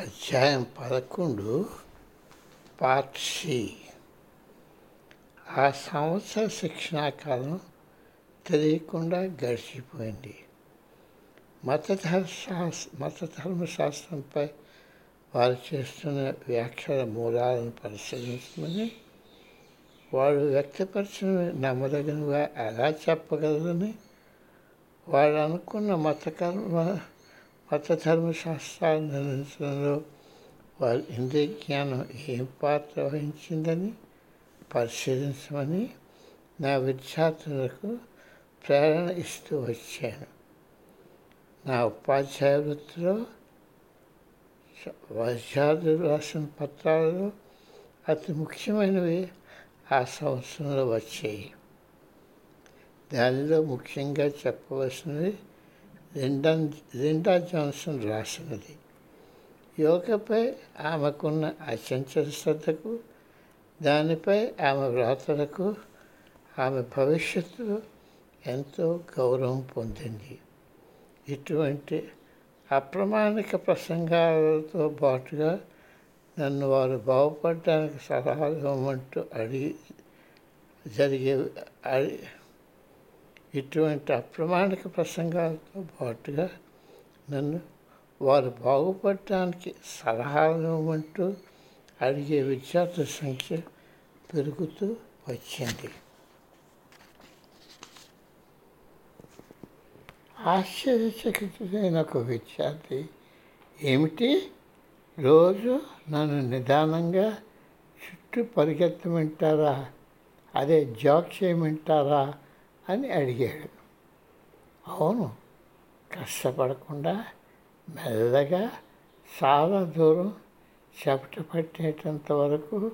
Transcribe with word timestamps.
అధ్యాయం 0.00 0.66
పదకొండు 0.80 1.68
part 2.80 3.18
C 3.18 3.76
ఆ 5.50 5.70
సంవత్సర 5.70 6.46
శిక్షణాకాలం 6.46 7.60
తెలియకుండా 8.46 9.20
గడిచిపోయింది. 9.20 10.44
మతధర్మ 11.64 13.64
శాస్త్ర 13.64 14.16
మత 14.16 14.48
వారు 15.34 15.56
చేస్తున్న 15.74 16.32
వ్యాఖ్యల 16.48 17.04
మూలాలను 17.04 17.70
పరిశీలించమని 17.70 18.92
వారు 20.14 20.36
వ్యక్తపరిచిన 20.36 21.68
నమ్మదగినగా 21.68 22.48
ఎలా 22.56 22.90
చెప్పగలరని 22.90 23.94
వారు 25.08 25.32
అనుకున్న 25.32 25.94
మతకర్మ 25.94 26.98
ధర్మశాస్త్రాలు 27.78 29.00
నిర్ణయించడంలో 29.00 30.02
వారి 30.80 31.04
ఇంద్రియ 31.10 31.46
జ్ఞానం 31.46 32.08
ఏం 32.28 32.48
పాత్ర 32.62 33.02
వహించిందని 33.02 33.92
పరిశీలించమని 34.74 35.90
నా 36.60 36.76
విద్యార్థులకు 36.76 37.96
ప్రేరణ 38.66 39.10
ఇస్తూ 39.10 39.60
వచ్చాను. 39.60 40.26
నా 41.68 41.86
ఉపాధ్యాయ 41.86 42.56
వృత్తిలో 42.56 43.26
విద్యార్థులు 45.24 46.06
రాసిన 46.06 46.46
పత్రాలలో 46.60 47.32
అతి 48.08 48.32
ముఖ్యమైనవి 48.32 49.28
ఆ 49.92 50.04
సంవత్సరంలో 50.04 50.88
వచ్చాయి. 50.88 51.52
దానిలో 53.12 53.62
ముఖ్యంగా 53.62 54.24
చెప్పవలసినవి 54.26 55.38
లిండా 56.16 56.68
లిండా 56.96 57.38
జాన్సన్ 57.38 58.02
రాసినది. 58.08 58.76
యోగపై 59.78 60.54
ఆమెకున్న 60.80 61.52
అచంచల 61.68 62.30
శ్రద్ధకు 62.30 62.98
దానిపై 63.82 64.46
ఆమె 64.46 64.88
వ్రాతలకు 64.88 65.74
ఆమె 66.58 66.84
భవిష్యత్తులో 66.96 67.82
ఎంతో 68.46 69.00
గౌరవం 69.18 69.68
పొందింది. 69.76 70.38
ఇటువంటి 71.28 72.08
అప్రమాణిక 72.72 73.56
ప్రసంగాలతో 73.66 74.88
పాటుగా 74.88 75.60
నన్ను 76.38 76.66
వారు 76.66 76.96
బాగుపడడానికి 76.96 77.94
సలహాలు 78.08 78.54
ఇవ్వమంటూ 78.54 79.24
అడిగి 79.34 79.74
జరిగే 80.86 81.34
ఇటువంటి 83.54 84.12
అప్రమాణిక 84.12 84.96
ప్రసంగాలతో 84.96 85.84
పాటుగా 86.00 86.50
నన్ను 87.30 87.60
వారు 88.22 88.54
బాగుపడటానికి 88.60 89.74
సలహాలు 89.84 90.62
ఇవ్వమంటూ 90.62 91.34
అడిగే 92.02 92.42
విద్యార్థుల 92.42 93.04
సంఖ్య 93.04 93.56
పెరుగుతూ 94.34 94.96
వచ్చింది. 95.28 95.90
ఆశ్చర్యచకితుడైన 100.40 102.00
ఒక 102.00 102.16
విద్యార్థి 102.16 103.04
ఏమిటి? 103.82 104.50
రోజు 105.18 105.80
నన్ను 106.10 106.40
నిదానంగా 106.40 107.38
చుట్టూ 108.02 108.42
పరిగెత్తమంటారా? 108.42 109.86
అదే 110.54 110.84
జాగ్ 110.84 111.44
చేయమంటారా? 111.44 112.34
అని 112.90 113.10
అడిగాడు. 113.10 113.68
అవును 114.90 115.34
కష్టపడకుండా 116.12 117.24
మెల్లగా 117.88 118.70
చాలా 119.44 119.84
దూరం 119.84 120.34
చెపట 121.00 121.40
పట్టేటంత 121.40 122.32
వరకు 122.32 122.90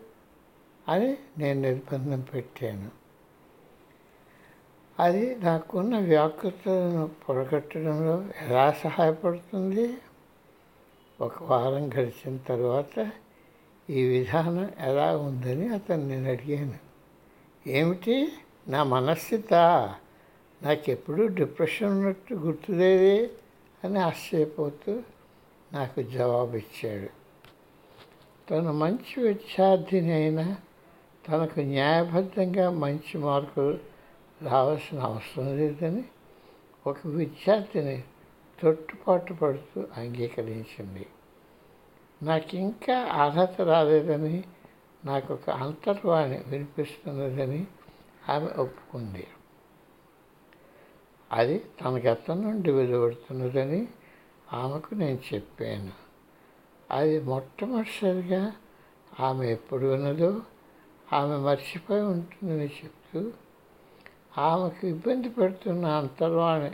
అని 0.89 1.17
నేను 1.39 1.61
నిర్బంధం 1.61 2.21
పెట్టాను. 2.21 2.91
అది 5.01 5.37
నాకున్న 5.37 5.99
వ్యాకృతలను 5.99 7.11
పొడగట్టడంలో 7.29 8.25
ఎలా 8.41 8.73
సహాయపడుతుంది? 8.73 9.99
ఒక 11.21 11.43
వారం 11.43 11.89
గడిచిన 11.89 12.37
తర్వాత 12.37 13.11
ఈ 13.91 14.09
విధానం 14.09 14.71
ఎలా 14.79 15.17
ఉందని 15.17 15.69
అతను 15.69 16.07
నేను 16.07 16.31
అడిగాను. 16.31 16.79
ఏమిటి? 17.69 18.33
నా 18.69 18.83
మనస్థిత 18.83 19.55
నాకెప్పుడు 20.63 21.23
డిప్రెషన్ 21.27 21.89
ఉన్నట్టు 21.89 22.35
గుర్తులేదే 22.35 23.31
అని 23.85 23.99
ఆశ్చర్యపోతూ 23.99 25.03
నాకు 25.73 26.03
జవాబు 26.03 26.57
ఇచ్చాడు 26.57 27.11
తను 28.51 28.73
మంచి 28.73 29.23
విద్యార్థిని 29.23 30.13
అయినా 30.13 30.57
తనకు 31.29 31.61
న్యాయబద్ధంగా 31.61 32.71
మంచి 32.71 33.19
మార్కులు 33.19 33.79
రావాల్సిన 34.43 35.01
అవసరం 35.01 35.57
లేదని 35.57 36.05
ఒక 36.87 36.97
విద్యార్థిని 37.07 38.05
తొట్టుపాటు 38.63 39.33
పడుతూ 39.33 39.85
అంగీకరించింది. 39.97 41.07
నాకు 42.23 42.57
ఇంకా 42.57 42.97
అర్హత 42.99 43.61
రాలేదని 43.61 44.45
నాకు 45.05 45.35
ఒక 45.35 45.51
అంతర్వాణి 45.51 46.39
వినిపిస్తున్నదని 46.47 47.67
ఆమె 48.29 48.47
ఒప్పుకుంది. 48.47 49.27
అది 51.33 51.59
తనకెత్త 51.59 52.37
నుండి 52.37 52.71
వెలువడుతున్నదని 52.71 53.89
ఆమెకు 54.53 54.95
నేను 54.95 55.19
చెప్పాను. 55.35 55.93
అది 56.91 57.21
మొట్టమొదటిసారిగా 57.21 58.57
ఆమె 59.21 59.47
ఎప్పుడు 59.53 59.95
ఉన్నదో 59.95 60.43
ఆమె 61.13 61.37
మర్చిపోయి 61.37 62.03
ఉంటుందని 62.03 62.67
చెప్తూ 62.67 63.33
ఆమెకు 64.39 64.87
ఇబ్బంది 64.87 65.29
పెడుతున్న 65.29 65.87
అంతర్వాణి 65.87 66.71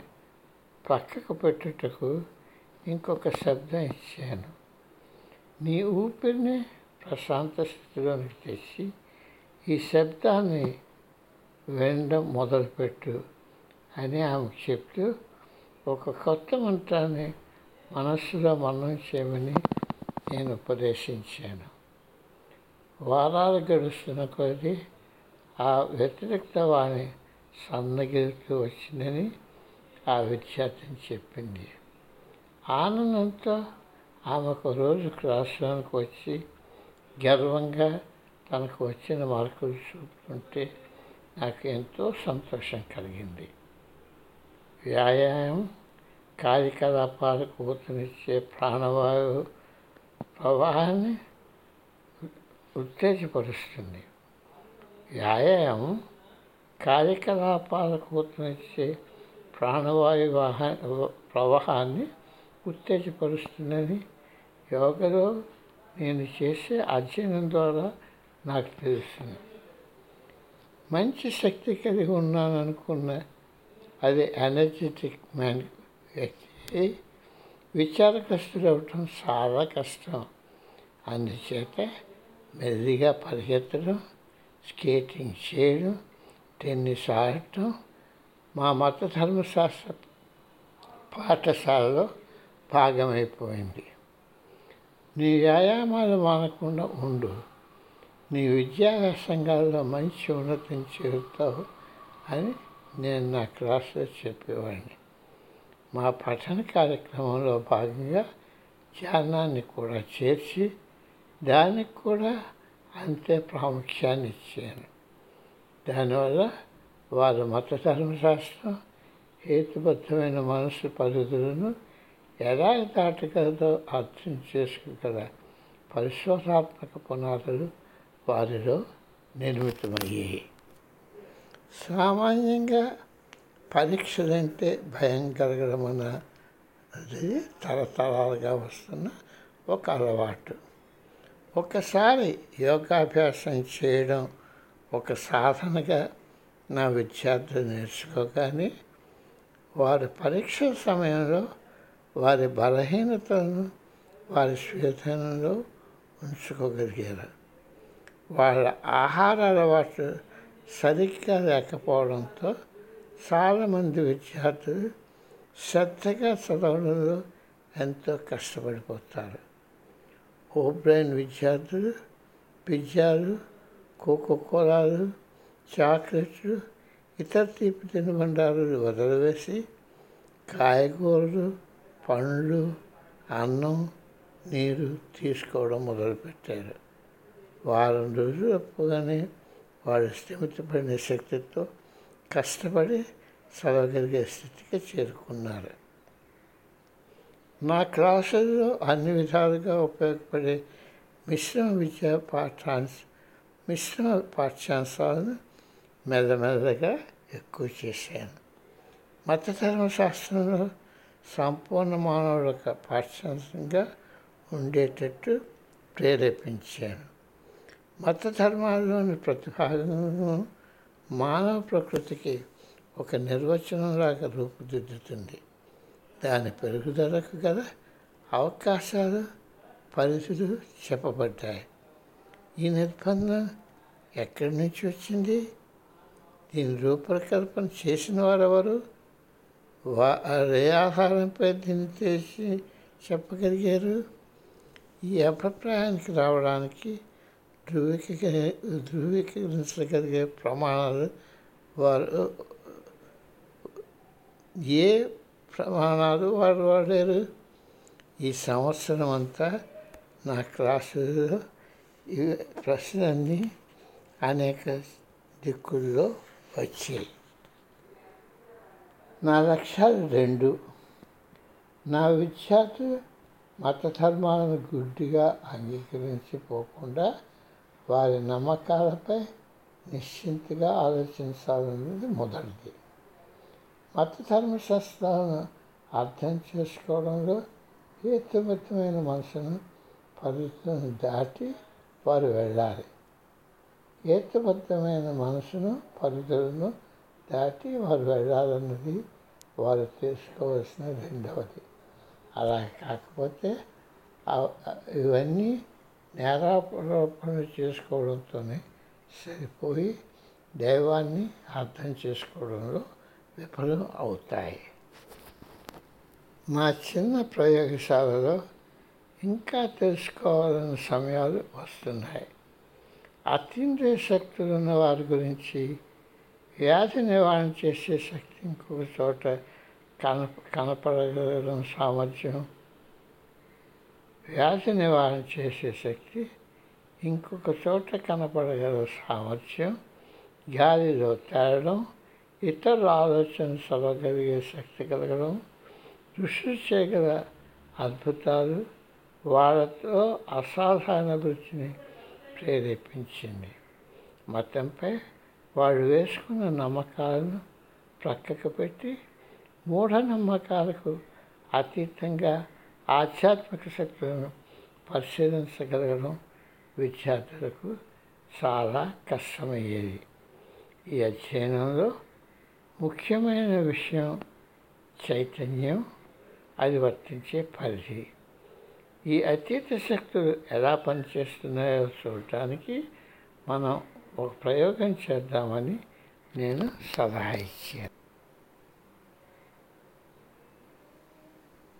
పక్కకు 0.89 1.33
పెట్టుటకు 1.33 2.21
ఇంకొక 2.87 3.29
శబ్దం 3.29 3.79
ఇచ్చాను. 3.79 4.43
నీ 5.63 5.83
ఊపిరిని 5.83 6.65
ప్రశాంత 7.05 7.63
స్థితిలోనికి 7.63 8.35
తెచ్చి 8.45 8.91
ఈ 9.69 9.79
శబ్దాన్ని 9.79 10.75
వినడం 11.69 12.33
మొదలుపెట్టు 12.33 13.23
అని 13.97 14.21
ఆమెకు 14.21 14.71
చెప్తూ 14.71 15.15
ఒక 15.87 16.09
కొత్త 16.09 16.55
మంత్రాన్ని 16.55 17.33
మనస్సులో 17.91 18.55
మనం 18.55 18.93
చేయమని 18.93 19.63
నేను 20.31 20.53
ఉపదేశించాను. 20.53 21.73
వారాలు 23.01 23.57
గడుస్తున్న 23.57 24.25
కొద్దీ 24.25 24.81
ఆ 25.59 25.81
వ్యతిరేకత 25.81 26.57
వాణి 26.57 27.11
సన్నగిలుతూ 27.69 28.61
వచ్చిందని 28.61 29.31
ఆ 30.07 30.17
విద్యార్థిని 30.17 30.97
చెప్పింది. 31.11 31.67
ఆనందంతో 32.69 33.65
ఆమెకు 34.27 34.71
రోజు 34.71 35.09
క్లాస్లోనికి 35.09 35.95
వచ్చి 35.95 36.43
గర్వంగా 37.25 37.99
తనకు 38.51 38.87
వచ్చిన 38.87 39.25
మార్కులు 39.25 39.73
చూపుతుంటే 39.73 40.77
నాకు 41.37 41.67
ఎంతో 41.67 42.13
సంతోషం 42.25 42.83
కలిగింది. 42.97 43.49
వ్యాయామం 44.85 45.69
కార్యకలాపాలకు 46.39 47.63
ఊతనిచ్చే 47.63 48.39
ప్రాణవాయువు 48.39 49.43
ప్రవాహాన్ని 50.41 51.17
ఉత్తేజపరుస్తుంది. 52.79 54.03
వ్యాయామం 55.11 56.03
కార్యకలాపాలకు 56.81 58.15
ఊతనిచ్చే 58.15 58.97
ప్రాణవాయు 59.59 60.31
వాహ 60.31 60.73
ప్రవాహాన్ని 61.33 62.07
ఉత్తేజపరుస్తుందని 62.67 64.01
యోగలో 64.73 65.41
నేను 65.99 66.27
చేసే 66.43 66.79
అధ్యయనం 66.79 67.51
ద్వారా 67.51 67.91
నాకు 68.45 68.81
తెలుస్తుంది. 68.81 69.37
మంచి 70.93 71.31
శక్తి 71.31 71.75
కలిగి 71.75 72.11
ఉన్నాననుకున్న 72.11 73.21
అది 74.03 74.33
ఎనర్జెటిక్ 74.35 75.37
మ్యాన్ 75.37 75.63
వ్యక్తి 76.15 76.99
విచారగ్రస్తులు 77.75 78.67
అవటం 78.67 79.07
చాలా 79.29 79.63
కష్టం. 79.63 80.25
అందుచేత 81.07 81.89
మెల్లిగా 82.55 83.11
పరిగెత్తడం 83.11 83.99
స్కేటింగ్ 84.69 85.55
చేయడం 85.55 85.99
టెన్నిస్ 86.61 87.09
ఆడటం 87.11 87.73
మా 88.55 88.73
మత 88.73 89.03
ధర్మశాస్త్ర 89.15 89.93
పాఠశాలలో 91.17 92.09
భాగమైపోయింది. 92.73 93.83
నీ 95.17 95.39
వ్యాయామాలు 95.39 96.23
మానకుండా 96.23 96.85
ఉండు. 96.85 97.52
నీ 98.33 98.47
విద్యా 98.47 98.91
వ్యాసంగాల్లో 98.97 99.83
మంచి 99.83 100.33
ఉన్నతిని 100.33 100.85
చేరుతావు 100.97 101.65
అని 102.29 102.51
నేను 103.01 103.31
నా 103.31 103.43
క్లాసులో 103.43 104.05
చెప్పేవాడిని. 104.05 104.95
మా 105.95 106.09
పఠన 106.09 106.61
కార్యక్రమంలో 106.61 107.65
భాగంగా 107.71 108.25
ధ్యానాన్ని 109.01 109.61
కూడా 109.61 110.03
చేర్చి 110.15 110.71
దానికి 111.43 111.93
కూడా 111.93 112.43
అంతే 112.95 113.39
ప్రాముఖ్యాన్ని 113.39 114.29
ఇచ్చాను. 114.29 114.87
దానివల్ల 115.87 116.49
వారు 117.13 117.43
మత 117.43 117.73
ధర్మశాస్త్రం 117.85 118.77
హేతుబద్ధమైన 119.45 120.39
మనసు 120.39 120.87
పరిధులను 120.87 121.75
ఎలా 122.41 122.83
దాటగలదో 122.97 123.79
అర్థం 123.93 124.41
చేసుకోగల 124.55 125.27
పరిశోధాత్మక 125.95 127.11
పునాదులు 127.11 127.82
వారిలో 128.29 128.83
నిర్మితమయ్యాయి 129.35 130.45
సామాన్యంగా 131.89 132.97
పరీక్షలంటే 133.75 134.83
భయం 135.01 135.31
కలగడం 135.31 135.85
అన్నది 135.85 137.41
తరతరాలుగా 137.63 138.53
వస్తున్న 138.55 139.07
ఒక 139.69 139.89
అలవాటు. 139.89 140.55
ఒకసారి 141.57 142.39
యోగాభ్యాసం 142.59 143.51
చేయడం 143.51 144.27
ఒక 144.93 145.13
సాధనగా 145.13 146.09
నా 146.71 146.87
విద్యార్థులు 146.87 147.63
నేర్చుకోగానే 147.63 148.71
వారి 149.77 150.07
పరీక్ష 150.07 150.59
సమయంలో 150.85 151.47
వారి 152.17 152.47
బలహీనతలను 152.47 153.71
వారి 154.29 154.57
స్వేదనలో 154.57 155.51
ఉంచుకోగలిగారు. 156.23 157.42
వాళ్ళ 158.35 158.73
ఆహార 158.85 159.41
అలవాటు 159.41 160.17
సరిగ్గా 160.81 161.39
లేకపోవడంతో 161.39 162.55
చాలామంది 163.27 164.01
విద్యార్థులు 164.01 164.89
శ్రద్ధగా 165.71 166.31
చదవడంలో 166.33 167.21
ఎంతో 167.77 168.17
కష్టపడిపోతారు. 168.17 169.41
ఓబ్రైన్ 170.59 171.13
విద్యార్థులు 171.13 171.93
పిజ్జాలు 172.69 173.37
కోకోకోలాలు 173.99 175.09
చాక్లెట్లు 175.73 176.61
ఇతర 177.19 177.43
తీపి 177.43 177.87
తినుబండాలు 177.87 178.77
వదిలివేసి 178.77 179.65
కాయగూరలు 180.57 181.53
పండ్లు 182.09 182.73
అన్నం 183.31 183.89
నీరు 184.51 184.97
తీసుకోవడం 185.19 185.85
మొదలుపెట్టారు. 185.85 186.82
వారం 187.65 188.15
రోజులు 188.15 188.53
అప్పుగానే 188.53 189.27
వాడు 189.87 190.07
స్థిమితపడిన 190.07 190.95
శక్తితో 190.95 191.67
కష్టపడి 192.31 193.05
చదవగలిగే 193.59 194.23
స్థితికి 194.23 194.99
చేరుకున్నారు. 194.99 195.69
నా 197.65 197.83
క్లాసుల్లో 197.83 198.79
అన్ని 198.83 199.11
విధాలుగా 199.11 199.81
ఉపయోగపడే 199.81 200.63
మిశ్రమ 201.27 201.73
విద్యా 201.73 202.17
పాఠాంశ 202.17 202.89
మిశ్రమ 203.69 204.19
పాఠ్యాంశాలను 204.19 205.37
మెల్లమెల్లగా 206.07 206.99
ఎక్కువ 207.33 207.69
చేశాను. 207.85 208.43
మత 209.29 209.49
ధర్మశాస్త్రంలో 209.49 210.69
సంపూర్ణ 211.37 211.95
మానవుల 211.95 212.51
పాఠ్యాంశంగా 212.91 213.87
ఉండేటట్టు 214.53 215.41
ప్రేరేపించాను. 215.99 217.12
మత 218.01 218.27
ధర్మాల్లోని 218.27 219.15
ప్రతిపాదనను 219.15 220.47
మానవ 221.11 221.59
ప్రకృతికి 221.59 222.41
ఒక 222.97 223.15
నిర్వచనంలాగా 223.15 224.31
రూపుదిద్దుతుంది. 224.31 225.41
దాని 226.25 226.51
పెరుగుదలకు 226.51 227.37
గల 227.37 227.65
అవకాశాలు 228.33 229.23
పరిధులు 229.97 230.55
చెప్పబడ్డాయి. 230.55 231.65
ఈ 232.59 232.69
నిర్బంధం 232.69 233.49
ఎక్కడి 234.15 234.57
నుంచి 234.57 234.87
వచ్చింది? 234.87 235.47
దీని 236.55 236.77
రూపకల్పన 236.77 237.67
చేసిన 237.87 238.21
వారెవరు? 238.21 238.83
వారే 239.85 240.69
ఆహారంపై 240.69 241.53
దీన్ని 241.53 241.89
చేసి 242.03 242.63
చెప్పగలిగారు? 243.11 244.03
ఈ 245.03 245.21
అభిప్రాయానికి 245.21 246.13
రావడానికి 246.13 246.99
ధృవీకరి 247.71 248.55
ధృవీకరించగలిగే 248.79 250.25
ప్రమాణాలు 250.25 251.09
వారు 251.77 252.35
ఏ 254.57 255.03
ప్రమాణాలు 255.57 256.25
వారు 256.25 256.61
వాడారు? 256.61 257.25
ఈ 258.21 258.33
సంవత్సరం 258.33 259.09
అంతా 259.09 259.59
నా 260.25 260.41
క్లాసులో 260.41 261.39
ఈ 262.07 262.35
ప్రశ్నలన్నీ 262.65 263.51
అనేక 264.23 264.69
దిక్కుల్లో 265.45 266.15
వచ్చాయి. 266.57 267.07
నా 269.23 269.41
లక్ష్యాలు 269.41 270.07
రెండు. 270.07 270.59
నా 271.87 272.07
విద్యార్థులు 272.07 272.99
మత 273.61 273.87
ధర్మాలను 273.99 274.67
గుడ్డిగా 274.75 275.39
అంగీకరించిపోకుండా 275.45 277.15
వారి 277.89 278.27
నమ్మకాలపై 278.27 279.19
నిశ్చింతగా 279.93 280.73
ఆలోచించాలన్నది 280.73 282.07
మొదటిది. 282.07 282.73
మత 283.95 284.11
ధర్మశాస్త్రాలను 284.31 285.47
అర్థం 285.97 286.41
చేసుకోవడంలో 286.55 287.41
హేతుబద్ధమైన 288.03 288.99
మనసును 288.99 289.59
పరిస్థితులను 290.23 290.97
దాటి 291.03 291.55
వారు 292.07 292.25
వెళ్ళాలి. 292.25 292.85
హేతుబద్ధమైన 294.05 295.11
మనసును 295.11 295.81
పరిధులను 296.03 296.73
దాటి 297.31 297.77
వారు 297.77 298.03
వెళ్ళాలన్నది 298.03 299.05
వారు 299.59 299.87
తెలుసుకోవాల్సిన 300.01 300.85
రెండవది. 300.85 301.61
అలా 302.37 302.69
కాకపోతే 302.81 303.57
ఇవన్నీ 304.91 305.61
నేరారోపణ 306.15 307.45
చేసుకోవడంతోనే 307.59 308.61
సరిపోయి 309.25 309.99
దైవాన్ని 310.55 311.29
అర్థం 311.55 311.95
చేసుకోవడంలో 312.05 312.81
విఫలం 313.37 313.87
అవుతాయి. 313.95 314.59
మా 316.49 316.69
చిన్న 316.69 317.21
ప్రయోగశాలలో 317.21 318.41
ఇంకా 319.23 319.65
తెలుసుకోవాలన్న 319.65 320.75
సమయాలు 320.75 321.43
వస్తున్నాయి. 321.55 322.27
అతీంద్రియ 323.27 323.95
శక్తులు 323.95 324.53
ఉన్న 324.53 324.71
వారి 324.71 325.03
గురించి 325.03 325.77
వ్యాధి 326.59 327.01
నివారణ 327.01 327.51
చేసే 327.65 327.97
శక్తి 327.97 328.47
ఇంకొక 328.47 329.01
చోట 329.01 329.27
కన 330.01 330.27
కనపడగలం 330.53 331.63
సామర్థ్యం 331.63 332.45
వ్యాధి 334.29 334.73
నివారణ 334.73 335.23
చేసే 335.39 335.71
శక్తి 335.71 336.29
ఇంకొక 337.03 337.55
చోట 337.67 337.95
కనపడగల 337.95 338.85
సామర్థ్యం 338.85 339.77
గాలిలో 340.49 341.15
తేరడం 341.15 341.85
ఇతరుల 342.43 342.89
ఆలోచన 342.89 343.55
చదవగలిగే 343.55 344.41
శక్తి 344.41 344.83
కలగడం 344.83 345.41
దృష్టి 346.19 346.59
చేయగల 346.73 347.23
అద్భుతాలు 347.79 348.65
వాళ్ళతో 349.25 350.19
అసాధారణ 350.29 351.13
వృత్తిని 351.13 351.73
ప్రేరేపించింది. 352.41 353.51
మతంపై 354.29 354.97
వాళ్ళు 355.57 355.83
వేసుకున్న 355.83 356.49
నమ్మకాలను 356.49 357.39
ప్రక్కకు 358.03 358.49
పెట్టి 358.49 358.97
మూఢనమ్మకాలకు 359.67 360.99
అతీతంగా 361.53 362.45
ఆధ్యాత్మిక 362.89 363.61
శక్తులను 363.77 364.31
పరిశీలించగలగడం 364.93 366.19
విద్యార్థులకు 366.79 367.77
చాలా 368.45 368.93
కష్టమయ్యేది. 369.11 369.99
ఈ 370.87 371.03
అధ్యయనంలో 371.03 371.91
ముఖ్యమైన 372.81 373.59
విషయం 373.59 374.21
చైతన్యం 375.11 375.85
అది 376.59 376.77
వర్తించే 376.77 377.41
పరిధి. 377.41 378.07
ఈ 379.07 379.23
అతీత 379.23 379.63
శక్తులు 379.89 380.37
ఎలా 380.51 380.75
పనిచేస్తున్నాయో 380.75 381.87
చూడటానికి 381.87 382.83
మనం 383.49 383.81
ఒక 384.19 384.35
ప్రయోగం 384.43 384.95
చేద్దామని 385.11 385.79
నేను 386.37 386.69
సలహా 386.93 387.31
ఇచ్చాను. 387.31 387.92